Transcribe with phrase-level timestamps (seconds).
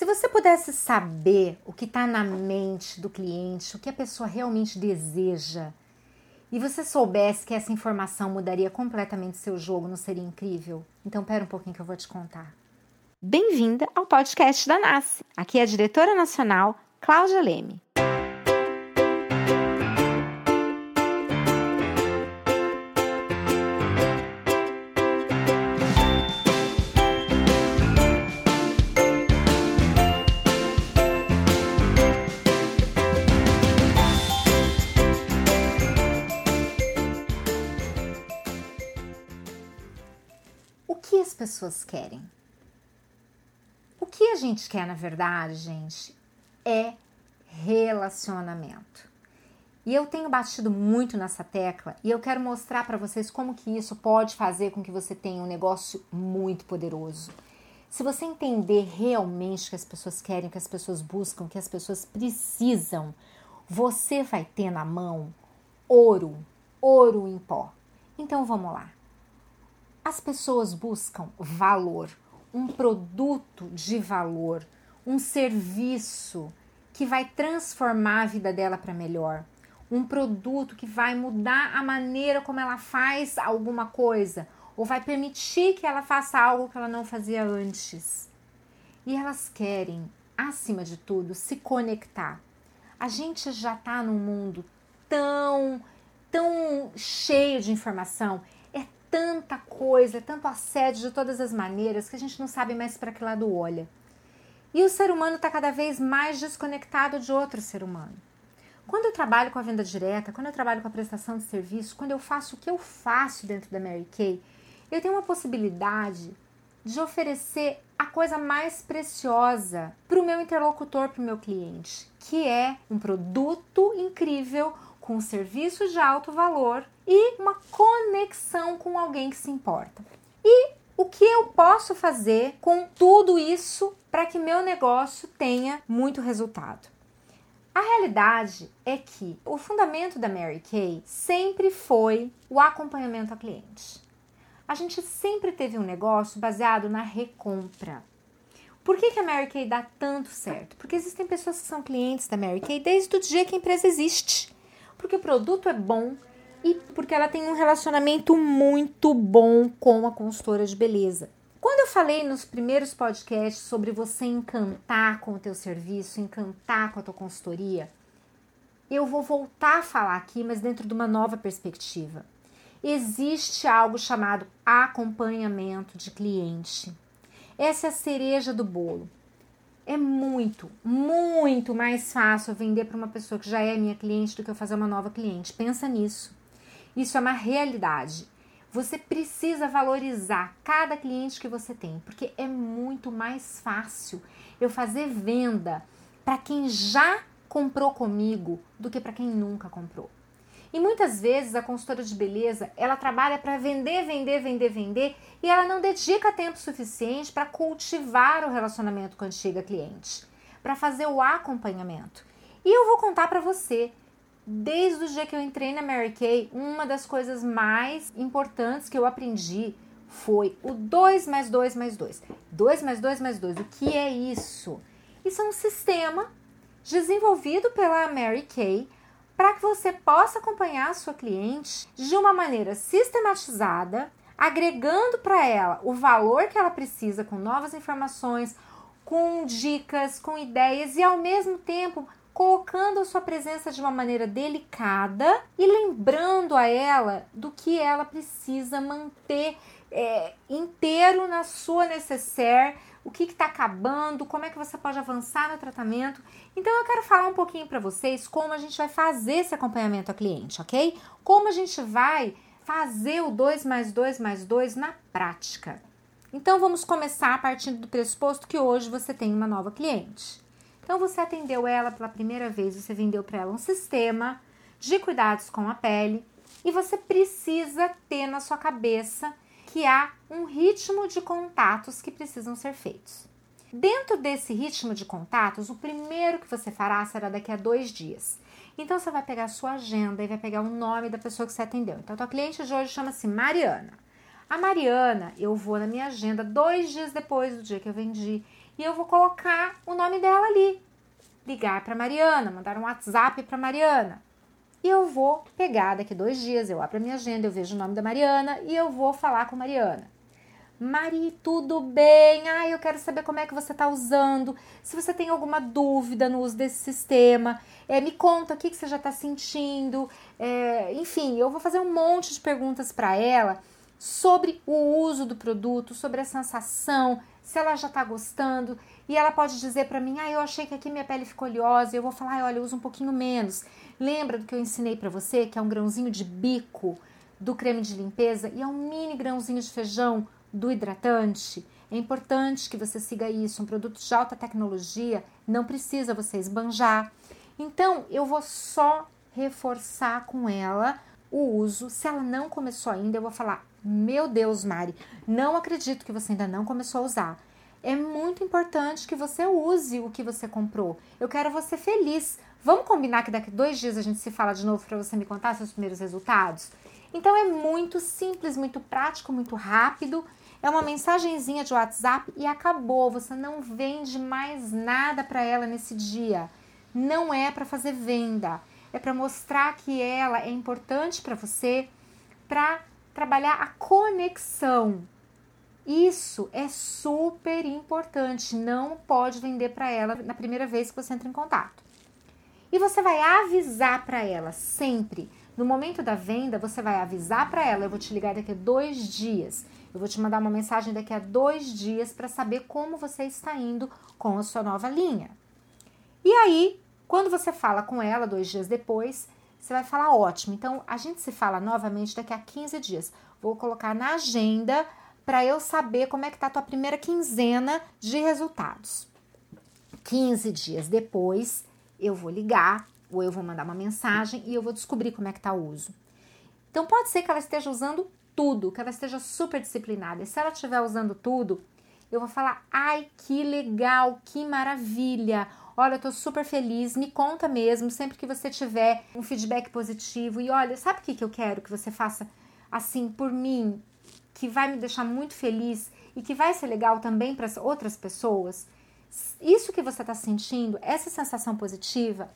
[0.00, 4.26] Se você pudesse saber o que está na mente do cliente, o que a pessoa
[4.26, 5.74] realmente deseja,
[6.50, 10.82] e você soubesse que essa informação mudaria completamente seu jogo, não seria incrível?
[11.04, 12.54] Então, pera um pouquinho que eu vou te contar.
[13.20, 15.22] Bem-vinda ao podcast da NASCE.
[15.36, 17.78] Aqui é a diretora nacional, Cláudia Leme.
[41.60, 42.22] Pessoas querem.
[44.00, 46.16] O que a gente quer, na verdade, gente,
[46.64, 46.94] é
[47.48, 49.10] relacionamento.
[49.84, 53.76] E eu tenho batido muito nessa tecla e eu quero mostrar para vocês como que
[53.76, 57.30] isso pode fazer com que você tenha um negócio muito poderoso.
[57.90, 61.48] Se você entender realmente o que as pessoas querem, o que as pessoas buscam, o
[61.48, 63.14] que as pessoas precisam,
[63.68, 65.34] você vai ter na mão
[65.88, 66.36] ouro,
[66.80, 67.72] ouro em pó.
[68.16, 68.90] Então vamos lá.
[70.10, 72.10] As pessoas buscam valor,
[72.52, 74.66] um produto de valor,
[75.06, 76.52] um serviço
[76.92, 79.44] que vai transformar a vida dela para melhor,
[79.88, 85.74] um produto que vai mudar a maneira como ela faz alguma coisa ou vai permitir
[85.74, 88.28] que ela faça algo que ela não fazia antes.
[89.06, 92.40] E elas querem, acima de tudo, se conectar.
[92.98, 94.64] A gente já está num mundo
[95.08, 95.80] tão,
[96.32, 98.42] tão cheio de informação
[99.10, 102.96] tanta coisa, é tanto assédio de todas as maneiras que a gente não sabe mais
[102.96, 103.88] para que lado olha.
[104.72, 108.14] E o ser humano está cada vez mais desconectado de outro ser humano.
[108.86, 111.96] Quando eu trabalho com a venda direta, quando eu trabalho com a prestação de serviço,
[111.96, 114.40] quando eu faço o que eu faço dentro da Mary Kay,
[114.90, 116.32] eu tenho uma possibilidade
[116.84, 122.48] de oferecer a coisa mais preciosa para o meu interlocutor, para o meu cliente, que
[122.48, 124.72] é um produto incrível,
[125.10, 130.04] com um serviço de alto valor e uma conexão com alguém que se importa.
[130.44, 136.20] E o que eu posso fazer com tudo isso para que meu negócio tenha muito
[136.20, 136.86] resultado?
[137.74, 144.00] A realidade é que o fundamento da Mary Kay sempre foi o acompanhamento ao cliente.
[144.68, 148.04] A gente sempre teve um negócio baseado na recompra.
[148.84, 150.76] Por que, que a Mary Kay dá tanto certo?
[150.76, 153.88] Porque existem pessoas que são clientes da Mary Kay desde o dia que a empresa
[153.88, 154.59] existe
[155.00, 156.14] porque o produto é bom
[156.62, 161.30] e porque ela tem um relacionamento muito bom com a consultora de beleza.
[161.58, 167.00] Quando eu falei nos primeiros podcasts sobre você encantar com o teu serviço, encantar com
[167.00, 167.90] a tua consultoria,
[168.90, 172.26] eu vou voltar a falar aqui, mas dentro de uma nova perspectiva.
[172.82, 176.92] Existe algo chamado acompanhamento de cliente.
[177.56, 179.08] Essa é a cereja do bolo.
[179.86, 184.44] É muito, muito mais fácil vender para uma pessoa que já é minha cliente do
[184.44, 185.52] que eu fazer uma nova cliente.
[185.52, 186.36] Pensa nisso.
[186.96, 188.28] Isso é uma realidade.
[188.72, 194.22] Você precisa valorizar cada cliente que você tem, porque é muito mais fácil
[194.60, 195.82] eu fazer venda
[196.24, 200.08] para quem já comprou comigo do que para quem nunca comprou.
[200.72, 205.48] E muitas vezes a consultora de beleza, ela trabalha para vender, vender, vender, vender e
[205.48, 210.24] ela não dedica tempo suficiente para cultivar o relacionamento com a antiga cliente,
[210.62, 212.24] para fazer o acompanhamento.
[212.64, 213.90] E eu vou contar para você,
[214.46, 218.96] desde o dia que eu entrei na Mary Kay, uma das coisas mais importantes que
[218.96, 219.74] eu aprendi
[220.06, 222.22] foi o 2 mais 2 mais 2.
[222.52, 223.58] 2 mais 2 mais 2.
[223.58, 224.80] O que é isso?
[225.24, 226.30] Isso é um sistema
[226.82, 228.88] desenvolvido pela Mary Kay
[229.40, 235.80] para que você possa acompanhar a sua cliente de uma maneira sistematizada, agregando para ela
[235.82, 238.54] o valor que ela precisa com novas informações,
[239.02, 244.26] com dicas, com ideias e ao mesmo tempo colocando a sua presença de uma maneira
[244.26, 249.56] delicada e lembrando a ela do que ela precisa manter
[249.90, 255.50] é, inteiro na sua necessaire o que está acabando, como é que você pode avançar
[255.50, 256.22] no tratamento.
[256.54, 260.10] Então eu quero falar um pouquinho para vocês como a gente vai fazer esse acompanhamento
[260.10, 260.98] ao cliente, ok?
[261.24, 265.82] Como a gente vai fazer o 2 mais 2 mais 2 na prática.
[266.32, 270.40] Então vamos começar partindo do pressuposto que hoje você tem uma nova cliente.
[270.82, 274.40] Então você atendeu ela pela primeira vez, você vendeu para ela um sistema
[274.78, 276.24] de cuidados com a pele
[276.64, 279.32] e você precisa ter na sua cabeça
[279.72, 283.28] que há um ritmo de contatos que precisam ser feitos.
[283.72, 288.40] Dentro desse ritmo de contatos, o primeiro que você fará será daqui a dois dias.
[288.76, 291.52] Então você vai pegar a sua agenda e vai pegar o nome da pessoa que
[291.52, 291.98] você atendeu.
[291.98, 293.92] Então, a tua cliente de hoje chama-se Mariana.
[294.48, 298.42] A Mariana, eu vou na minha agenda dois dias depois do dia que eu vendi
[298.76, 300.82] e eu vou colocar o nome dela ali.
[301.46, 304.20] Ligar para Mariana, mandar um WhatsApp para Mariana.
[304.82, 307.78] E eu vou pegar daqui dois dias, eu abro a minha agenda, eu vejo o
[307.78, 310.10] nome da Mariana e eu vou falar com Mariana.
[310.80, 312.48] Mari, tudo bem?
[312.48, 314.56] Ah, eu quero saber como é que você está usando.
[314.82, 318.76] Se você tem alguma dúvida no uso desse sistema, é, me conta o que, que
[318.76, 320.08] você já está sentindo.
[320.38, 323.60] É, enfim, eu vou fazer um monte de perguntas para ela
[323.98, 328.78] sobre o uso do produto, sobre a sensação, se ela já está gostando.
[329.08, 331.96] E ela pode dizer para mim: Ah, eu achei que aqui minha pele ficou oleosa.
[331.96, 333.64] Eu vou falar: ah, Olha, eu uso um pouquinho menos.
[333.98, 336.96] Lembra do que eu ensinei para você, que é um grãozinho de bico
[337.40, 341.66] do creme de limpeza e é um mini grãozinho de feijão do hidratante.
[341.90, 343.62] É importante que você siga isso.
[343.62, 347.10] Um produto de alta tecnologia não precisa você esbanjar.
[347.58, 351.00] Então, eu vou só reforçar com ela
[351.32, 351.90] o uso.
[351.90, 354.94] Se ela não começou ainda, eu vou falar: Meu Deus, Mari,
[355.26, 357.38] não acredito que você ainda não começou a usar.
[357.82, 360.98] É muito importante que você use o que você comprou.
[361.18, 362.38] Eu quero você feliz.
[362.62, 365.24] Vamos combinar que daqui dois dias a gente se fala de novo para você me
[365.24, 366.70] contar seus primeiros resultados?
[367.12, 370.24] Então é muito simples, muito prático, muito rápido
[370.62, 373.10] é uma mensagenzinha de WhatsApp e acabou.
[373.10, 376.50] Você não vende mais nada para ela nesse dia.
[376.94, 378.60] Não é para fazer venda.
[378.92, 381.88] É para mostrar que ela é importante para você,
[382.46, 382.80] para
[383.14, 385.02] trabalhar a conexão.
[385.86, 388.54] Isso é super importante.
[388.54, 391.82] Não pode vender para ela na primeira vez que você entra em contato.
[392.72, 395.28] E você vai avisar para ela sempre.
[395.56, 398.54] No momento da venda, você vai avisar para ela: eu vou te ligar daqui a
[398.54, 399.66] dois dias.
[399.92, 403.56] Eu vou te mandar uma mensagem daqui a dois dias para saber como você está
[403.56, 405.30] indo com a sua nova linha.
[406.24, 409.28] E aí, quando você fala com ela dois dias depois,
[409.60, 410.54] você vai falar ótimo.
[410.54, 413.12] Então, a gente se fala novamente daqui a 15 dias.
[413.40, 414.86] Vou colocar na agenda
[415.24, 419.06] para eu saber como é que tá a tua primeira quinzena de resultados.
[420.04, 421.64] 15 dias depois,
[421.98, 425.32] eu vou ligar ou eu vou mandar uma mensagem e eu vou descobrir como é
[425.32, 425.94] que tá o uso.
[426.70, 430.22] Então pode ser que ela esteja usando tudo, que ela esteja super disciplinada.
[430.22, 431.62] E se ela estiver usando tudo,
[432.10, 435.46] eu vou falar: ai, que legal, que maravilha.
[435.82, 440.38] Olha, eu tô super feliz, me conta mesmo, sempre que você tiver um feedback positivo.
[440.38, 442.28] E olha, sabe o que, que eu quero que você faça
[442.70, 443.82] assim por mim,
[444.34, 448.66] que vai me deixar muito feliz e que vai ser legal também para outras pessoas?
[449.40, 452.28] Isso que você está sentindo, essa sensação positiva,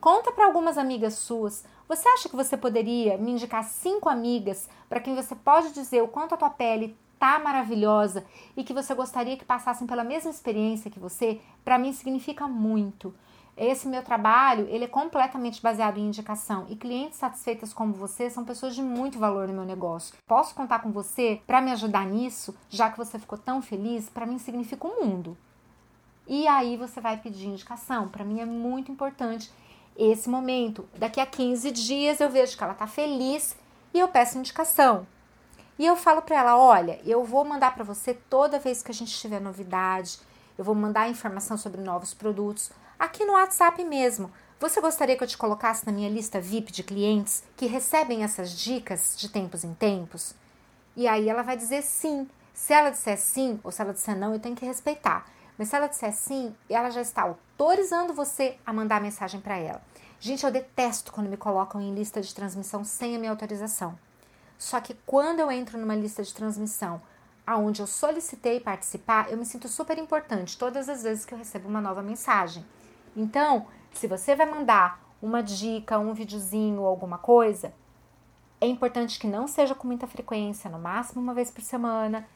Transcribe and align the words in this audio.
conta 0.00 0.32
para 0.32 0.46
algumas 0.46 0.78
amigas 0.78 1.16
suas, 1.16 1.62
você 1.86 2.08
acha 2.08 2.30
que 2.30 2.36
você 2.36 2.56
poderia 2.56 3.18
me 3.18 3.32
indicar 3.32 3.62
cinco 3.62 4.08
amigas 4.08 4.70
para 4.88 5.00
quem 5.00 5.14
você 5.14 5.36
pode 5.36 5.74
dizer 5.74 6.02
o 6.02 6.08
quanto 6.08 6.34
a 6.34 6.38
tua 6.38 6.48
pele 6.48 6.96
tá 7.20 7.38
maravilhosa 7.38 8.24
e 8.56 8.64
que 8.64 8.72
você 8.72 8.94
gostaria 8.94 9.36
que 9.36 9.44
passassem 9.44 9.86
pela 9.86 10.02
mesma 10.02 10.30
experiência 10.30 10.90
que 10.90 10.98
você? 10.98 11.38
Para 11.62 11.78
mim 11.78 11.92
significa 11.92 12.48
muito. 12.48 13.14
Esse 13.54 13.86
meu 13.86 14.02
trabalho, 14.02 14.66
ele 14.70 14.84
é 14.84 14.88
completamente 14.88 15.60
baseado 15.60 15.98
em 15.98 16.06
indicação 16.06 16.64
e 16.70 16.74
clientes 16.74 17.18
satisfeitas 17.18 17.74
como 17.74 17.92
você 17.92 18.30
são 18.30 18.42
pessoas 18.42 18.74
de 18.74 18.80
muito 18.80 19.18
valor 19.18 19.46
no 19.46 19.52
meu 19.52 19.66
negócio. 19.66 20.14
Posso 20.26 20.54
contar 20.54 20.78
com 20.78 20.90
você 20.90 21.42
para 21.46 21.60
me 21.60 21.70
ajudar 21.72 22.06
nisso, 22.06 22.56
já 22.70 22.90
que 22.90 22.96
você 22.96 23.18
ficou 23.18 23.36
tão 23.36 23.60
feliz? 23.60 24.08
Para 24.08 24.24
mim 24.24 24.38
significa 24.38 24.86
o 24.86 24.90
um 24.90 25.04
mundo. 25.04 25.36
E 26.26 26.48
aí 26.48 26.78
você 26.78 27.02
vai 27.02 27.18
pedir 27.18 27.48
indicação. 27.48 28.08
Para 28.08 28.24
mim 28.24 28.40
é 28.40 28.46
muito 28.46 28.90
importante 28.90 29.52
esse 29.94 30.30
momento. 30.30 30.88
Daqui 30.96 31.20
a 31.20 31.26
15 31.26 31.70
dias 31.70 32.18
eu 32.18 32.30
vejo 32.30 32.56
que 32.56 32.64
ela 32.64 32.72
está 32.72 32.86
feliz 32.86 33.54
e 33.92 33.98
eu 33.98 34.08
peço 34.08 34.38
indicação. 34.38 35.06
E 35.80 35.86
eu 35.86 35.96
falo 35.96 36.20
para 36.20 36.36
ela: 36.36 36.58
olha, 36.58 37.00
eu 37.06 37.24
vou 37.24 37.42
mandar 37.42 37.74
para 37.74 37.82
você 37.82 38.12
toda 38.12 38.58
vez 38.58 38.82
que 38.82 38.90
a 38.90 38.94
gente 38.94 39.18
tiver 39.18 39.40
novidade, 39.40 40.18
eu 40.58 40.62
vou 40.62 40.74
mandar 40.74 41.08
informação 41.08 41.56
sobre 41.56 41.80
novos 41.80 42.12
produtos 42.12 42.70
aqui 42.98 43.24
no 43.24 43.32
WhatsApp 43.32 43.82
mesmo. 43.82 44.30
Você 44.60 44.78
gostaria 44.78 45.16
que 45.16 45.24
eu 45.24 45.26
te 45.26 45.38
colocasse 45.38 45.86
na 45.86 45.92
minha 45.92 46.10
lista 46.10 46.38
VIP 46.38 46.70
de 46.70 46.82
clientes 46.82 47.42
que 47.56 47.64
recebem 47.64 48.22
essas 48.22 48.50
dicas 48.50 49.14
de 49.16 49.30
tempos 49.30 49.64
em 49.64 49.72
tempos? 49.72 50.34
E 50.94 51.08
aí 51.08 51.30
ela 51.30 51.42
vai 51.42 51.56
dizer 51.56 51.80
sim. 51.80 52.28
Se 52.52 52.74
ela 52.74 52.90
disser 52.90 53.16
sim 53.16 53.58
ou 53.64 53.72
se 53.72 53.80
ela 53.80 53.94
disser 53.94 54.18
não, 54.18 54.34
eu 54.34 54.38
tenho 54.38 54.54
que 54.54 54.66
respeitar. 54.66 55.24
Mas 55.56 55.68
se 55.68 55.76
ela 55.76 55.86
disser 55.86 56.12
sim, 56.12 56.54
ela 56.68 56.90
já 56.90 57.00
está 57.00 57.22
autorizando 57.22 58.12
você 58.12 58.58
a 58.66 58.72
mandar 58.74 59.00
mensagem 59.00 59.40
para 59.40 59.56
ela. 59.56 59.80
Gente, 60.20 60.44
eu 60.44 60.52
detesto 60.52 61.10
quando 61.10 61.30
me 61.30 61.38
colocam 61.38 61.80
em 61.80 61.94
lista 61.94 62.20
de 62.20 62.34
transmissão 62.34 62.84
sem 62.84 63.16
a 63.16 63.18
minha 63.18 63.30
autorização. 63.30 63.98
Só 64.60 64.78
que 64.78 64.92
quando 65.06 65.40
eu 65.40 65.50
entro 65.50 65.78
numa 65.78 65.94
lista 65.94 66.22
de 66.22 66.34
transmissão 66.34 67.00
aonde 67.46 67.80
eu 67.80 67.86
solicitei 67.86 68.60
participar, 68.60 69.30
eu 69.30 69.38
me 69.38 69.46
sinto 69.46 69.66
super 69.68 69.96
importante 69.96 70.58
todas 70.58 70.86
as 70.86 71.02
vezes 71.02 71.24
que 71.24 71.32
eu 71.32 71.38
recebo 71.38 71.66
uma 71.66 71.80
nova 71.80 72.02
mensagem. 72.02 72.62
Então, 73.16 73.66
se 73.94 74.06
você 74.06 74.36
vai 74.36 74.44
mandar 74.44 75.00
uma 75.22 75.42
dica, 75.42 75.98
um 75.98 76.12
videozinho 76.12 76.84
alguma 76.84 77.16
coisa, 77.16 77.72
é 78.60 78.66
importante 78.66 79.18
que 79.18 79.26
não 79.26 79.48
seja 79.48 79.74
com 79.74 79.86
muita 79.86 80.06
frequência, 80.06 80.68
no 80.68 80.78
máximo 80.78 81.22
uma 81.22 81.32
vez 81.32 81.50
por 81.50 81.62
semana, 81.62 82.28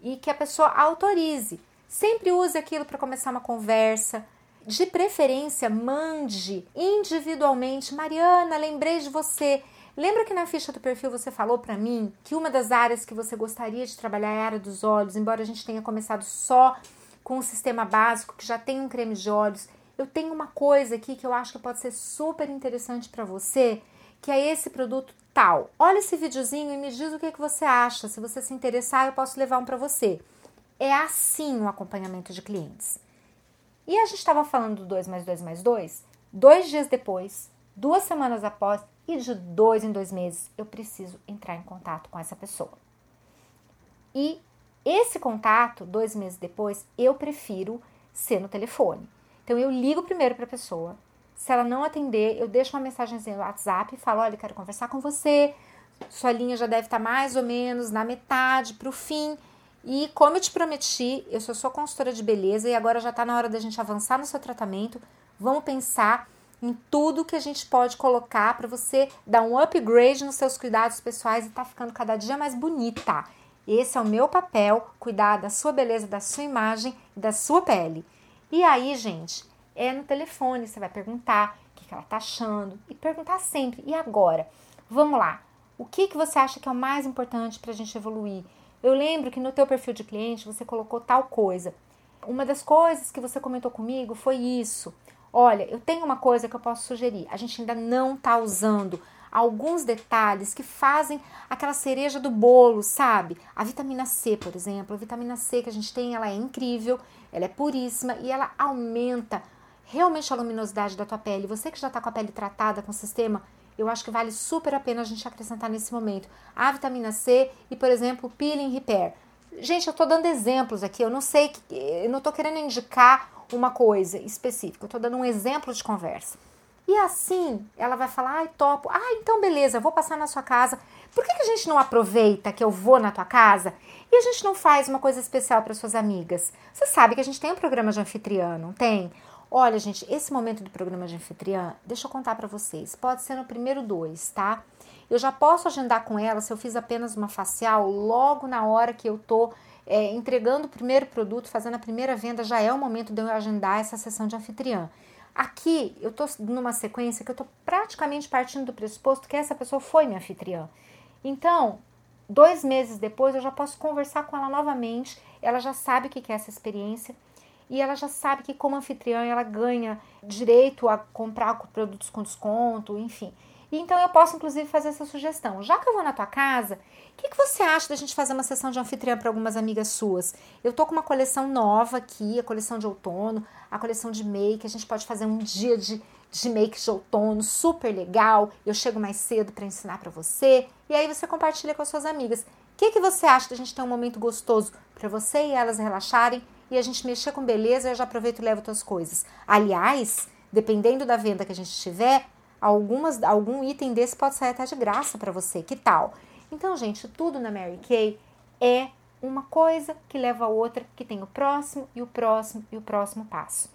e 0.00 0.16
que 0.16 0.30
a 0.30 0.34
pessoa 0.34 0.68
autorize. 0.68 1.60
Sempre 1.88 2.30
use 2.30 2.56
aquilo 2.56 2.84
para 2.84 2.98
começar 2.98 3.32
uma 3.32 3.40
conversa. 3.40 4.24
De 4.64 4.86
preferência, 4.86 5.68
mande 5.68 6.64
individualmente. 6.72 7.96
Mariana, 7.96 8.56
lembrei 8.58 9.00
de 9.00 9.10
você. 9.10 9.60
Lembra 9.96 10.24
que 10.24 10.34
na 10.34 10.46
ficha 10.46 10.72
do 10.72 10.80
perfil 10.80 11.10
você 11.10 11.30
falou 11.30 11.58
para 11.58 11.76
mim 11.76 12.12
que 12.24 12.34
uma 12.34 12.50
das 12.50 12.72
áreas 12.72 13.04
que 13.04 13.14
você 13.14 13.36
gostaria 13.36 13.86
de 13.86 13.96
trabalhar 13.96 14.32
é 14.32 14.40
a 14.40 14.44
área 14.46 14.58
dos 14.58 14.82
olhos, 14.82 15.14
embora 15.14 15.42
a 15.42 15.46
gente 15.46 15.64
tenha 15.64 15.80
começado 15.80 16.24
só 16.24 16.76
com 17.22 17.38
o 17.38 17.42
sistema 17.42 17.84
básico, 17.84 18.34
que 18.36 18.46
já 18.46 18.58
tem 18.58 18.80
um 18.80 18.88
creme 18.88 19.14
de 19.14 19.30
olhos. 19.30 19.68
Eu 19.96 20.06
tenho 20.06 20.32
uma 20.32 20.48
coisa 20.48 20.96
aqui 20.96 21.14
que 21.14 21.24
eu 21.24 21.32
acho 21.32 21.52
que 21.52 21.58
pode 21.60 21.78
ser 21.78 21.92
super 21.92 22.50
interessante 22.50 23.08
para 23.08 23.24
você, 23.24 23.80
que 24.20 24.30
é 24.30 24.50
esse 24.52 24.68
produto 24.68 25.14
tal. 25.32 25.70
Olha 25.78 25.98
esse 25.98 26.16
videozinho 26.16 26.72
e 26.72 26.76
me 26.76 26.90
diz 26.90 27.12
o 27.12 27.18
que, 27.18 27.30
que 27.30 27.40
você 27.40 27.64
acha. 27.64 28.08
Se 28.08 28.20
você 28.20 28.42
se 28.42 28.52
interessar, 28.52 29.06
eu 29.06 29.12
posso 29.12 29.38
levar 29.38 29.58
um 29.58 29.64
para 29.64 29.76
você. 29.76 30.20
É 30.78 30.92
assim 30.92 31.60
o 31.60 31.68
acompanhamento 31.68 32.32
de 32.32 32.42
clientes. 32.42 32.98
E 33.86 33.96
a 33.96 34.06
gente 34.06 34.18
estava 34.18 34.44
falando 34.44 34.80
do 34.80 34.86
2 34.86 35.06
mais 35.06 35.24
2 35.24 35.42
mais 35.42 35.62
2, 35.62 36.04
dois 36.32 36.68
dias 36.68 36.88
depois, 36.88 37.50
duas 37.76 38.02
semanas 38.02 38.42
após 38.42 38.80
e 39.06 39.16
de 39.18 39.34
dois 39.34 39.84
em 39.84 39.92
dois 39.92 40.10
meses 40.12 40.50
eu 40.56 40.64
preciso 40.64 41.18
entrar 41.26 41.56
em 41.56 41.62
contato 41.62 42.08
com 42.10 42.18
essa 42.18 42.34
pessoa. 42.34 42.72
E 44.14 44.40
esse 44.84 45.18
contato, 45.18 45.84
dois 45.84 46.14
meses 46.14 46.38
depois, 46.38 46.86
eu 46.96 47.14
prefiro 47.14 47.82
ser 48.12 48.40
no 48.40 48.48
telefone. 48.48 49.08
Então 49.44 49.58
eu 49.58 49.70
ligo 49.70 50.02
primeiro 50.02 50.34
para 50.34 50.44
a 50.44 50.48
pessoa. 50.48 50.96
Se 51.34 51.52
ela 51.52 51.64
não 51.64 51.82
atender, 51.82 52.38
eu 52.38 52.46
deixo 52.46 52.76
uma 52.76 52.82
mensagem 52.82 53.18
no 53.18 53.38
WhatsApp 53.38 53.94
e 53.94 53.98
falo: 53.98 54.20
olha, 54.20 54.36
quero 54.36 54.54
conversar 54.54 54.88
com 54.88 55.00
você 55.00 55.54
sua 56.08 56.32
linha 56.32 56.56
já 56.56 56.66
deve 56.66 56.86
estar 56.86 56.98
tá 56.98 57.02
mais 57.02 57.36
ou 57.36 57.42
menos 57.42 57.90
na 57.90 58.04
metade 58.04 58.74
para 58.74 58.88
o 58.88 58.92
fim. 58.92 59.36
E 59.84 60.10
como 60.14 60.36
eu 60.36 60.40
te 60.40 60.50
prometi, 60.50 61.26
eu 61.30 61.40
sou 61.40 61.54
sua 61.54 61.70
consultora 61.70 62.12
de 62.12 62.22
beleza 62.22 62.68
e 62.68 62.74
agora 62.74 63.00
já 63.00 63.10
está 63.10 63.24
na 63.24 63.36
hora 63.36 63.48
da 63.48 63.58
gente 63.58 63.80
avançar 63.80 64.18
no 64.18 64.24
seu 64.24 64.40
tratamento. 64.40 65.00
Vamos 65.38 65.64
pensar 65.64 66.28
em 66.64 66.72
tudo 66.90 67.24
que 67.24 67.36
a 67.36 67.40
gente 67.40 67.66
pode 67.66 67.96
colocar 67.96 68.56
para 68.56 68.66
você 68.66 69.08
dar 69.26 69.42
um 69.42 69.58
upgrade 69.58 70.24
nos 70.24 70.36
seus 70.36 70.56
cuidados 70.56 70.98
pessoais 70.98 71.46
e 71.46 71.50
tá 71.50 71.64
ficando 71.64 71.92
cada 71.92 72.16
dia 72.16 72.38
mais 72.38 72.54
bonita. 72.54 73.24
Esse 73.68 73.98
é 73.98 74.00
o 74.00 74.06
meu 74.06 74.28
papel, 74.28 74.88
cuidar 74.98 75.36
da 75.38 75.50
sua 75.50 75.72
beleza, 75.72 76.06
da 76.06 76.20
sua 76.20 76.44
imagem 76.44 76.94
e 77.14 77.20
da 77.20 77.32
sua 77.32 77.60
pele. 77.60 78.04
E 78.50 78.62
aí, 78.62 78.94
gente, 78.96 79.44
é 79.74 79.92
no 79.92 80.04
telefone, 80.04 80.66
você 80.66 80.80
vai 80.80 80.88
perguntar 80.88 81.58
o 81.72 81.80
que, 81.80 81.92
ela 81.92 82.02
tá 82.02 82.16
achando 82.16 82.78
e 82.88 82.94
perguntar 82.94 83.38
sempre. 83.40 83.84
E 83.86 83.94
agora? 83.94 84.48
Vamos 84.88 85.18
lá. 85.18 85.42
O 85.76 85.84
que, 85.84 86.08
que 86.08 86.16
você 86.16 86.38
acha 86.38 86.60
que 86.60 86.68
é 86.68 86.72
o 86.72 86.74
mais 86.74 87.04
importante 87.04 87.58
para 87.58 87.72
a 87.72 87.74
gente 87.74 87.96
evoluir? 87.96 88.42
Eu 88.82 88.94
lembro 88.94 89.30
que 89.30 89.40
no 89.40 89.52
teu 89.52 89.66
perfil 89.66 89.92
de 89.92 90.04
cliente 90.04 90.46
você 90.46 90.64
colocou 90.64 91.00
tal 91.00 91.24
coisa. 91.24 91.74
Uma 92.26 92.46
das 92.46 92.62
coisas 92.62 93.10
que 93.10 93.20
você 93.20 93.38
comentou 93.38 93.70
comigo 93.70 94.14
foi 94.14 94.36
isso. 94.36 94.94
Olha, 95.36 95.64
eu 95.64 95.80
tenho 95.80 96.04
uma 96.04 96.14
coisa 96.14 96.48
que 96.48 96.54
eu 96.54 96.60
posso 96.60 96.86
sugerir. 96.86 97.26
A 97.28 97.36
gente 97.36 97.60
ainda 97.60 97.74
não 97.74 98.14
está 98.14 98.38
usando 98.38 99.02
alguns 99.32 99.82
detalhes 99.82 100.54
que 100.54 100.62
fazem 100.62 101.20
aquela 101.50 101.74
cereja 101.74 102.20
do 102.20 102.30
bolo, 102.30 102.84
sabe? 102.84 103.36
A 103.56 103.64
vitamina 103.64 104.06
C, 104.06 104.36
por 104.36 104.54
exemplo, 104.54 104.94
a 104.94 104.96
vitamina 104.96 105.34
C 105.34 105.60
que 105.60 105.68
a 105.68 105.72
gente 105.72 105.92
tem, 105.92 106.14
ela 106.14 106.30
é 106.30 106.34
incrível, 106.36 107.00
ela 107.32 107.46
é 107.46 107.48
puríssima 107.48 108.14
e 108.22 108.30
ela 108.30 108.52
aumenta 108.56 109.42
realmente 109.86 110.32
a 110.32 110.36
luminosidade 110.36 110.96
da 110.96 111.04
tua 111.04 111.18
pele. 111.18 111.48
Você 111.48 111.68
que 111.68 111.80
já 111.80 111.88
está 111.88 112.00
com 112.00 112.10
a 112.10 112.12
pele 112.12 112.30
tratada 112.30 112.80
com 112.80 112.92
o 112.92 112.94
sistema, 112.94 113.42
eu 113.76 113.88
acho 113.88 114.04
que 114.04 114.12
vale 114.12 114.30
super 114.30 114.72
a 114.72 114.78
pena 114.78 115.00
a 115.00 115.04
gente 115.04 115.26
acrescentar 115.26 115.68
nesse 115.68 115.92
momento 115.92 116.28
a 116.54 116.70
vitamina 116.70 117.10
C 117.10 117.50
e, 117.68 117.74
por 117.74 117.90
exemplo, 117.90 118.30
peeling 118.38 118.70
repair. 118.70 119.14
Gente, 119.58 119.88
eu 119.88 119.90
estou 119.90 120.06
dando 120.06 120.26
exemplos 120.26 120.84
aqui, 120.84 121.02
eu 121.02 121.10
não 121.10 121.20
sei, 121.20 121.52
eu 121.70 122.08
não 122.08 122.18
estou 122.18 122.32
querendo 122.32 122.58
indicar 122.58 123.33
uma 123.52 123.70
coisa 123.70 124.18
específica, 124.18 124.84
eu 124.84 124.86
estou 124.86 125.00
dando 125.00 125.16
um 125.16 125.24
exemplo 125.24 125.72
de 125.72 125.82
conversa. 125.82 126.38
E 126.86 126.96
assim 126.98 127.66
ela 127.76 127.96
vai 127.96 128.08
falar: 128.08 128.38
ai, 128.38 128.50
topo. 128.58 128.88
Ah, 128.90 129.12
então 129.14 129.40
beleza, 129.40 129.80
vou 129.80 129.92
passar 129.92 130.16
na 130.16 130.26
sua 130.26 130.42
casa. 130.42 130.78
Por 131.14 131.24
que, 131.24 131.34
que 131.34 131.42
a 131.42 131.46
gente 131.46 131.68
não 131.68 131.78
aproveita 131.78 132.52
que 132.52 132.62
eu 132.62 132.70
vou 132.70 132.98
na 132.98 133.10
tua 133.10 133.24
casa 133.24 133.72
e 134.10 134.16
a 134.16 134.20
gente 134.20 134.44
não 134.44 134.54
faz 134.54 134.88
uma 134.88 134.98
coisa 134.98 135.20
especial 135.20 135.62
para 135.62 135.74
suas 135.74 135.94
amigas? 135.94 136.52
Você 136.72 136.86
sabe 136.86 137.14
que 137.14 137.20
a 137.20 137.24
gente 137.24 137.40
tem 137.40 137.52
um 137.52 137.56
programa 137.56 137.92
de 137.92 138.00
anfitriã, 138.00 138.58
não 138.58 138.72
tem? 138.72 139.10
Olha, 139.50 139.78
gente, 139.78 140.04
esse 140.12 140.32
momento 140.32 140.64
do 140.64 140.70
programa 140.70 141.06
de 141.06 141.14
anfitriã, 141.14 141.74
deixa 141.86 142.06
eu 142.06 142.10
contar 142.10 142.34
para 142.34 142.48
vocês. 142.48 142.96
Pode 142.96 143.22
ser 143.22 143.36
no 143.36 143.44
primeiro 143.44 143.82
dois, 143.82 144.30
tá? 144.30 144.64
Eu 145.08 145.18
já 145.18 145.30
posso 145.30 145.68
agendar 145.68 146.04
com 146.04 146.18
ela 146.18 146.40
se 146.40 146.52
eu 146.52 146.56
fiz 146.56 146.74
apenas 146.74 147.16
uma 147.16 147.28
facial 147.28 147.88
logo 147.88 148.48
na 148.48 148.66
hora 148.66 148.92
que 148.92 149.08
eu 149.08 149.16
tô 149.16 149.52
é, 149.86 150.12
entregando 150.12 150.66
o 150.66 150.70
primeiro 150.70 151.06
produto, 151.06 151.48
fazendo 151.48 151.74
a 151.74 151.78
primeira 151.78 152.16
venda, 152.16 152.42
já 152.42 152.60
é 152.60 152.72
o 152.72 152.78
momento 152.78 153.12
de 153.12 153.20
eu 153.20 153.30
agendar 153.30 153.80
essa 153.80 153.96
sessão 153.96 154.26
de 154.26 154.36
anfitriã. 154.36 154.90
Aqui 155.34 155.96
eu 156.00 156.12
tô 156.12 156.26
numa 156.38 156.72
sequência 156.72 157.24
que 157.24 157.30
eu 157.30 157.34
tô 157.34 157.44
praticamente 157.64 158.28
partindo 158.28 158.66
do 158.66 158.72
pressuposto 158.72 159.28
que 159.28 159.36
essa 159.36 159.54
pessoa 159.54 159.80
foi 159.80 160.06
minha 160.06 160.18
anfitriã. 160.18 160.68
Então, 161.24 161.80
dois 162.28 162.62
meses 162.62 162.98
depois 162.98 163.34
eu 163.34 163.40
já 163.40 163.50
posso 163.50 163.76
conversar 163.78 164.24
com 164.26 164.36
ela 164.36 164.48
novamente. 164.48 165.20
Ela 165.42 165.58
já 165.58 165.74
sabe 165.74 166.06
o 166.06 166.10
que 166.10 166.30
é 166.30 166.34
essa 166.34 166.50
experiência 166.50 167.14
e 167.68 167.80
ela 167.80 167.96
já 167.96 168.08
sabe 168.08 168.42
que 168.42 168.54
como 168.54 168.76
anfitriã 168.76 169.24
ela 169.24 169.42
ganha 169.42 170.00
direito 170.22 170.88
a 170.88 170.98
comprar 170.98 171.54
produtos 171.72 172.10
com 172.10 172.22
desconto, 172.22 172.98
enfim. 172.98 173.32
Então 173.78 173.98
eu 174.00 174.08
posso 174.08 174.36
inclusive 174.36 174.68
fazer 174.68 174.88
essa 174.88 175.04
sugestão. 175.04 175.62
Já 175.62 175.78
que 175.78 175.88
eu 175.88 175.94
vou 175.94 176.02
na 176.02 176.12
tua 176.12 176.26
casa, 176.26 176.74
o 176.74 177.16
que, 177.16 177.28
que, 177.28 177.36
você 177.36 177.62
acha 177.62 177.88
da 177.88 177.96
gente 177.96 178.14
fazer 178.14 178.32
uma 178.32 178.42
sessão 178.42 178.70
de 178.70 178.78
anfitriã 178.78 179.16
para 179.16 179.28
algumas 179.28 179.56
amigas 179.56 179.88
suas? 179.88 180.34
Eu 180.62 180.72
tô 180.72 180.84
com 180.86 180.92
uma 180.92 181.02
coleção 181.02 181.48
nova 181.48 181.98
aqui, 181.98 182.38
a 182.38 182.42
coleção 182.42 182.78
de 182.78 182.86
outono, 182.86 183.46
a 183.70 183.78
coleção 183.78 184.10
de 184.10 184.24
make. 184.24 184.66
A 184.66 184.70
gente 184.70 184.86
pode 184.86 185.06
fazer 185.06 185.26
um 185.26 185.38
dia 185.38 185.76
de, 185.78 186.02
de 186.30 186.48
make 186.48 186.80
de 186.80 186.90
outono 186.90 187.42
super 187.42 187.94
legal. 187.94 188.50
Eu 188.66 188.74
chego 188.74 189.00
mais 189.00 189.16
cedo 189.16 189.52
para 189.52 189.64
ensinar 189.64 189.98
para 189.98 190.10
você 190.10 190.66
e 190.88 190.94
aí 190.94 191.06
você 191.06 191.26
compartilha 191.26 191.74
com 191.74 191.82
as 191.82 191.88
suas 191.88 192.04
amigas. 192.04 192.40
O 192.40 192.76
que, 192.76 192.90
que 192.90 193.00
você 193.00 193.26
acha 193.26 193.50
da 193.50 193.56
gente 193.56 193.74
ter 193.74 193.82
um 193.82 193.86
momento 193.86 194.18
gostoso 194.18 194.72
para 194.94 195.08
você 195.08 195.46
e 195.46 195.52
elas 195.52 195.78
relaxarem 195.78 196.42
e 196.70 196.76
a 196.76 196.82
gente 196.82 197.06
mexer 197.06 197.32
com 197.32 197.44
beleza? 197.44 197.90
Eu 197.90 197.94
já 197.94 198.04
aproveito 198.04 198.40
e 198.40 198.42
levo 198.42 198.58
outras 198.58 198.82
coisas. 198.82 199.24
Aliás, 199.46 200.28
dependendo 200.52 201.06
da 201.06 201.16
venda 201.16 201.44
que 201.44 201.52
a 201.52 201.54
gente 201.54 201.70
tiver, 201.70 202.26
algumas, 202.64 203.22
algum 203.22 203.62
item 203.62 203.92
desse 203.92 204.16
pode 204.16 204.36
sair 204.36 204.50
até 204.50 204.64
de 204.64 204.74
graça 204.74 205.18
para 205.18 205.30
você. 205.30 205.62
Que 205.62 205.76
tal? 205.76 206.14
Então, 206.50 206.74
gente, 206.78 207.06
tudo 207.06 207.38
na 207.38 207.50
Mary 207.50 207.78
Kay 207.86 208.18
é 208.58 208.88
uma 209.20 209.42
coisa 209.42 209.94
que 210.08 210.16
leva 210.16 210.46
a 210.46 210.48
outra, 210.48 210.86
que 210.96 211.04
tem 211.04 211.22
o 211.22 211.26
próximo 211.26 211.86
e 211.94 212.00
o 212.00 212.06
próximo 212.06 212.64
e 212.72 212.76
o 212.78 212.80
próximo 212.80 213.26
passo. 213.26 213.68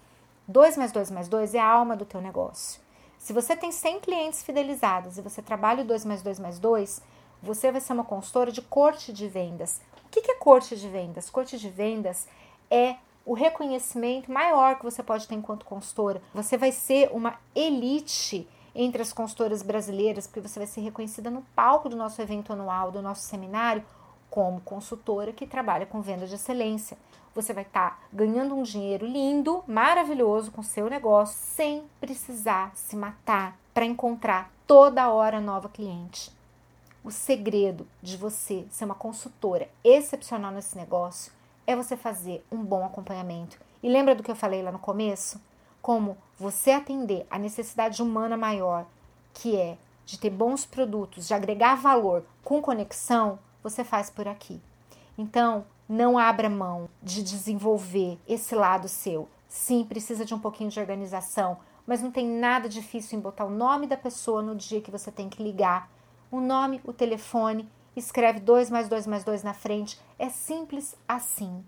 2 0.48 0.76
mais 0.76 0.90
2 0.90 1.12
mais 1.12 1.28
2 1.28 1.54
é 1.54 1.60
a 1.60 1.66
alma 1.66 1.94
do 1.94 2.04
teu 2.04 2.20
negócio. 2.20 2.80
Se 3.16 3.32
você 3.32 3.54
tem 3.54 3.70
100 3.70 4.00
clientes 4.00 4.42
fidelizados 4.42 5.18
e 5.18 5.22
você 5.22 5.40
trabalha 5.40 5.84
o 5.84 5.86
2 5.86 6.04
mais 6.04 6.20
2 6.22 6.40
mais 6.40 6.58
2, 6.58 7.00
você 7.40 7.70
vai 7.70 7.80
ser 7.80 7.92
uma 7.92 8.04
consultora 8.04 8.50
de 8.50 8.60
corte 8.60 9.12
de 9.12 9.28
vendas. 9.28 9.80
O 10.04 10.08
que 10.08 10.28
é 10.28 10.34
corte 10.34 10.74
de 10.74 10.88
vendas? 10.88 11.30
Corte 11.30 11.56
de 11.58 11.68
vendas 11.68 12.26
é 12.68 12.96
o 13.24 13.34
reconhecimento 13.34 14.32
maior 14.32 14.76
que 14.76 14.84
você 14.84 15.00
pode 15.00 15.28
ter 15.28 15.36
enquanto 15.36 15.64
consultora. 15.64 16.20
Você 16.34 16.56
vai 16.56 16.72
ser 16.72 17.10
uma 17.12 17.38
elite 17.54 18.48
entre 18.74 19.02
as 19.02 19.12
consultoras 19.12 19.62
brasileiras, 19.62 20.26
porque 20.26 20.46
você 20.46 20.58
vai 20.58 20.66
ser 20.66 20.80
reconhecida 20.80 21.30
no 21.30 21.42
palco 21.54 21.88
do 21.88 21.96
nosso 21.96 22.20
evento 22.20 22.52
anual, 22.52 22.90
do 22.90 23.02
nosso 23.02 23.22
seminário, 23.22 23.84
como 24.30 24.60
consultora 24.60 25.32
que 25.32 25.46
trabalha 25.46 25.86
com 25.86 26.00
venda 26.00 26.26
de 26.26 26.34
excelência. 26.34 26.96
Você 27.34 27.52
vai 27.52 27.64
estar 27.64 27.90
tá 27.90 27.98
ganhando 28.12 28.54
um 28.54 28.62
dinheiro 28.62 29.06
lindo, 29.06 29.62
maravilhoso 29.66 30.50
com 30.50 30.62
seu 30.62 30.88
negócio, 30.88 31.36
sem 31.38 31.84
precisar 32.00 32.72
se 32.74 32.96
matar 32.96 33.56
para 33.72 33.84
encontrar 33.84 34.50
toda 34.66 35.10
hora 35.10 35.40
nova 35.40 35.68
cliente. 35.68 36.32
O 37.02 37.10
segredo 37.10 37.86
de 38.02 38.16
você 38.16 38.66
ser 38.70 38.84
uma 38.84 38.94
consultora 38.94 39.68
excepcional 39.82 40.52
nesse 40.52 40.76
negócio 40.76 41.32
é 41.66 41.74
você 41.74 41.96
fazer 41.96 42.44
um 42.50 42.58
bom 42.58 42.84
acompanhamento. 42.84 43.58
E 43.82 43.88
lembra 43.88 44.14
do 44.14 44.22
que 44.22 44.30
eu 44.30 44.36
falei 44.36 44.62
lá 44.62 44.70
no 44.70 44.78
começo? 44.78 45.40
Como 45.80 46.16
você 46.38 46.70
atender 46.70 47.26
a 47.30 47.38
necessidade 47.38 48.02
humana 48.02 48.36
maior, 48.36 48.86
que 49.32 49.56
é 49.56 49.76
de 50.04 50.18
ter 50.18 50.30
bons 50.30 50.64
produtos, 50.64 51.28
de 51.28 51.34
agregar 51.34 51.76
valor 51.76 52.24
com 52.42 52.60
conexão, 52.60 53.38
você 53.62 53.84
faz 53.84 54.10
por 54.10 54.26
aqui. 54.26 54.60
Então, 55.16 55.64
não 55.88 56.18
abra 56.18 56.48
mão 56.48 56.88
de 57.02 57.22
desenvolver 57.22 58.18
esse 58.26 58.54
lado 58.54 58.88
seu. 58.88 59.28
Sim, 59.48 59.84
precisa 59.84 60.24
de 60.24 60.32
um 60.32 60.38
pouquinho 60.38 60.70
de 60.70 60.80
organização, 60.80 61.58
mas 61.86 62.02
não 62.02 62.10
tem 62.10 62.26
nada 62.26 62.68
difícil 62.68 63.18
em 63.18 63.22
botar 63.22 63.44
o 63.44 63.50
nome 63.50 63.86
da 63.86 63.96
pessoa 63.96 64.42
no 64.42 64.54
dia 64.54 64.80
que 64.80 64.90
você 64.90 65.10
tem 65.10 65.28
que 65.28 65.42
ligar. 65.42 65.90
O 66.30 66.40
nome, 66.40 66.80
o 66.84 66.92
telefone, 66.92 67.68
escreve 67.96 68.40
2 68.40 68.70
mais 68.70 68.88
2 68.88 69.06
mais 69.06 69.24
2 69.24 69.42
na 69.42 69.52
frente. 69.52 70.00
É 70.18 70.28
simples 70.28 70.96
assim. 71.08 71.64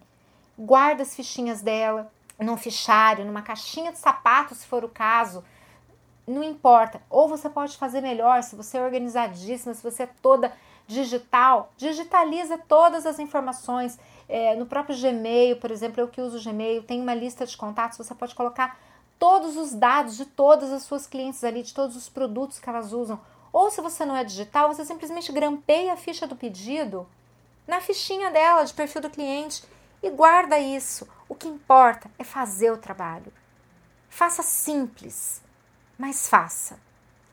Guarda 0.59 1.03
as 1.03 1.15
fichinhas 1.15 1.63
dela, 1.63 2.13
num 2.43 2.57
fichário, 2.57 3.25
numa 3.25 3.43
caixinha 3.43 3.93
de 3.93 3.99
sapato, 3.99 4.55
se 4.55 4.67
for 4.67 4.85
o 4.85 4.89
caso, 4.89 5.45
não 6.27 6.43
importa. 6.43 7.01
Ou 7.11 7.29
você 7.29 7.49
pode 7.49 7.77
fazer 7.77 8.01
melhor, 8.01 8.43
se 8.43 8.57
você 8.57 8.79
é 8.79 8.85
organizadíssima, 8.85 9.75
se 9.75 9.83
você 9.83 10.05
é 10.05 10.11
toda 10.21 10.53
digital, 10.87 11.73
digitaliza 11.77 12.59
todas 12.59 13.07
as 13.07 13.19
informações. 13.19 13.99
É, 14.29 14.55
no 14.55 14.67
próprio 14.67 14.99
Gmail, 14.99 15.57
por 15.57 15.71
exemplo, 15.71 16.01
eu 16.01 16.09
que 16.09 16.21
uso 16.21 16.39
o 16.39 16.43
Gmail, 16.43 16.83
tem 16.83 17.01
uma 17.01 17.15
lista 17.15 17.45
de 17.45 17.57
contatos, 17.57 17.99
você 17.99 18.15
pode 18.15 18.35
colocar 18.35 18.79
todos 19.19 19.57
os 19.57 19.73
dados 19.73 20.17
de 20.17 20.25
todas 20.25 20.73
as 20.73 20.83
suas 20.83 21.07
clientes 21.07 21.45
ali, 21.45 21.63
de 21.63 21.75
todos 21.75 21.97
os 21.97 22.09
produtos 22.09 22.59
que 22.59 22.69
elas 22.69 22.93
usam. 22.93 23.21
Ou 23.53 23.71
se 23.71 23.81
você 23.81 24.05
não 24.05 24.17
é 24.17 24.25
digital, 24.25 24.73
você 24.73 24.85
simplesmente 24.85 25.31
grampeia 25.31 25.93
a 25.93 25.97
ficha 25.97 26.27
do 26.27 26.35
pedido 26.35 27.07
na 27.67 27.81
fichinha 27.81 28.31
dela, 28.31 28.65
de 28.65 28.73
perfil 28.73 29.03
do 29.03 29.11
cliente, 29.11 29.63
e 30.03 30.11
guarda 30.11 30.59
isso. 30.59 31.09
O 31.29 31.35
que 31.35 31.49
importa 31.49 32.11
é 32.19 32.25
fazer 32.25 32.71
o 32.73 32.79
trabalho. 32.79 33.33
Faça 34.09 34.43
simples, 34.43 35.43
mas 35.97 36.29
faça. 36.29 36.79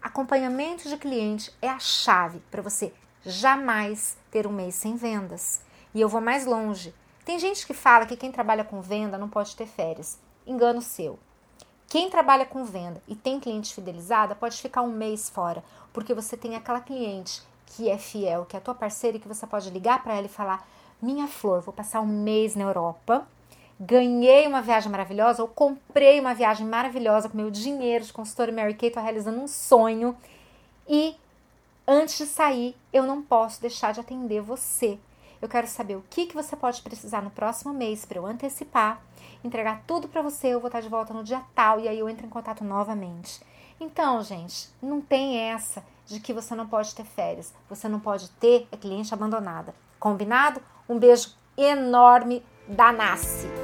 Acompanhamento 0.02 0.88
de 0.88 0.98
cliente 0.98 1.54
é 1.62 1.68
a 1.68 1.80
chave 1.80 2.40
para 2.50 2.62
você 2.62 2.94
jamais 3.26 4.18
ter 4.32 4.48
um 4.48 4.52
mês 4.52 4.76
sem 4.76 4.96
vendas. 4.96 5.62
E 5.94 6.00
eu 6.00 6.08
vou 6.08 6.22
mais 6.22 6.46
longe. 6.46 6.94
Tem 7.26 7.38
gente 7.38 7.66
que 7.66 7.74
fala 7.74 8.06
que 8.06 8.16
quem 8.16 8.32
trabalha 8.32 8.64
com 8.64 8.82
venda 8.82 9.18
não 9.18 9.28
pode 9.28 9.56
ter 9.56 9.68
férias. 9.68 10.20
Engano 10.48 10.82
seu. 10.82 11.20
Quem 11.88 12.10
trabalha 12.10 12.46
com 12.46 12.64
venda 12.64 13.02
e 13.08 13.16
tem 13.16 13.40
cliente 13.40 13.74
fidelizada 13.74 14.36
pode 14.36 14.62
ficar 14.62 14.84
um 14.84 14.92
mês 14.92 15.28
fora, 15.28 15.64
porque 15.92 16.14
você 16.14 16.38
tem 16.38 16.56
aquela 16.56 16.80
cliente 16.80 17.42
que 17.66 17.90
é 17.90 17.98
fiel, 17.98 18.46
que 18.46 18.56
é 18.56 18.60
a 18.60 18.62
tua 18.62 18.76
parceira 18.76 19.18
e 19.18 19.20
que 19.20 19.28
você 19.28 19.46
pode 19.48 19.70
ligar 19.72 20.04
para 20.04 20.14
ela 20.16 20.28
e 20.28 20.30
falar: 20.30 20.68
"Minha 21.02 21.28
flor, 21.28 21.62
vou 21.62 21.74
passar 21.74 22.02
um 22.02 22.08
mês 22.08 22.56
na 22.56 22.64
Europa 22.64 23.28
ganhei 23.80 24.46
uma 24.46 24.62
viagem 24.62 24.92
maravilhosa 24.92 25.42
ou 25.42 25.48
comprei 25.48 26.20
uma 26.20 26.34
viagem 26.34 26.68
maravilhosa 26.68 27.30
com 27.30 27.38
meu 27.38 27.50
dinheiro 27.50 28.04
de 28.04 28.12
consultora 28.12 28.52
Mary 28.52 28.74
Kay, 28.74 28.92
tô 28.92 29.00
realizando 29.00 29.40
um 29.40 29.48
sonho 29.48 30.18
e 30.88 31.16
antes 31.88 32.18
de 32.18 32.26
sair, 32.26 32.76
eu 32.92 33.04
não 33.04 33.22
posso 33.22 33.62
deixar 33.62 33.94
de 33.94 34.02
atender 34.02 34.42
você. 34.42 35.00
Eu 35.42 35.48
quero 35.48 35.68
saber 35.68 35.96
o 35.96 36.04
que, 36.10 36.26
que 36.26 36.36
você 36.36 36.56
pode 36.58 36.82
precisar 36.82 37.22
no 37.22 37.30
próximo 37.30 37.74
mês 37.74 38.04
para 38.04 38.18
eu 38.18 38.26
antecipar, 38.26 39.02
entregar 39.42 39.84
tudo 39.88 40.10
para 40.10 40.22
você. 40.22 40.48
Eu 40.48 40.60
vou 40.60 40.68
estar 40.68 40.82
de 40.82 40.90
volta 40.90 41.14
no 41.14 41.24
dia 41.24 41.42
tal 41.56 41.80
e 41.80 41.88
aí 41.88 41.98
eu 41.98 42.10
entro 42.10 42.26
em 42.26 42.30
contato 42.30 42.66
novamente. 42.66 43.40
Então, 43.80 44.22
gente, 44.22 44.70
não 44.82 45.00
tem 45.00 45.38
essa 45.38 45.82
de 46.06 46.20
que 46.20 46.34
você 46.34 46.54
não 46.54 46.68
pode 46.68 46.94
ter 46.94 47.06
férias, 47.06 47.54
você 47.70 47.88
não 47.88 48.02
pode 48.02 48.30
ter 48.32 48.68
é 48.70 48.76
cliente 48.76 49.14
abandonada. 49.14 49.74
Combinado? 49.98 50.62
Um 50.90 50.98
beijo 50.98 51.30
enorme 51.56 52.42
da 52.68 52.92
Nasce. 52.92 53.59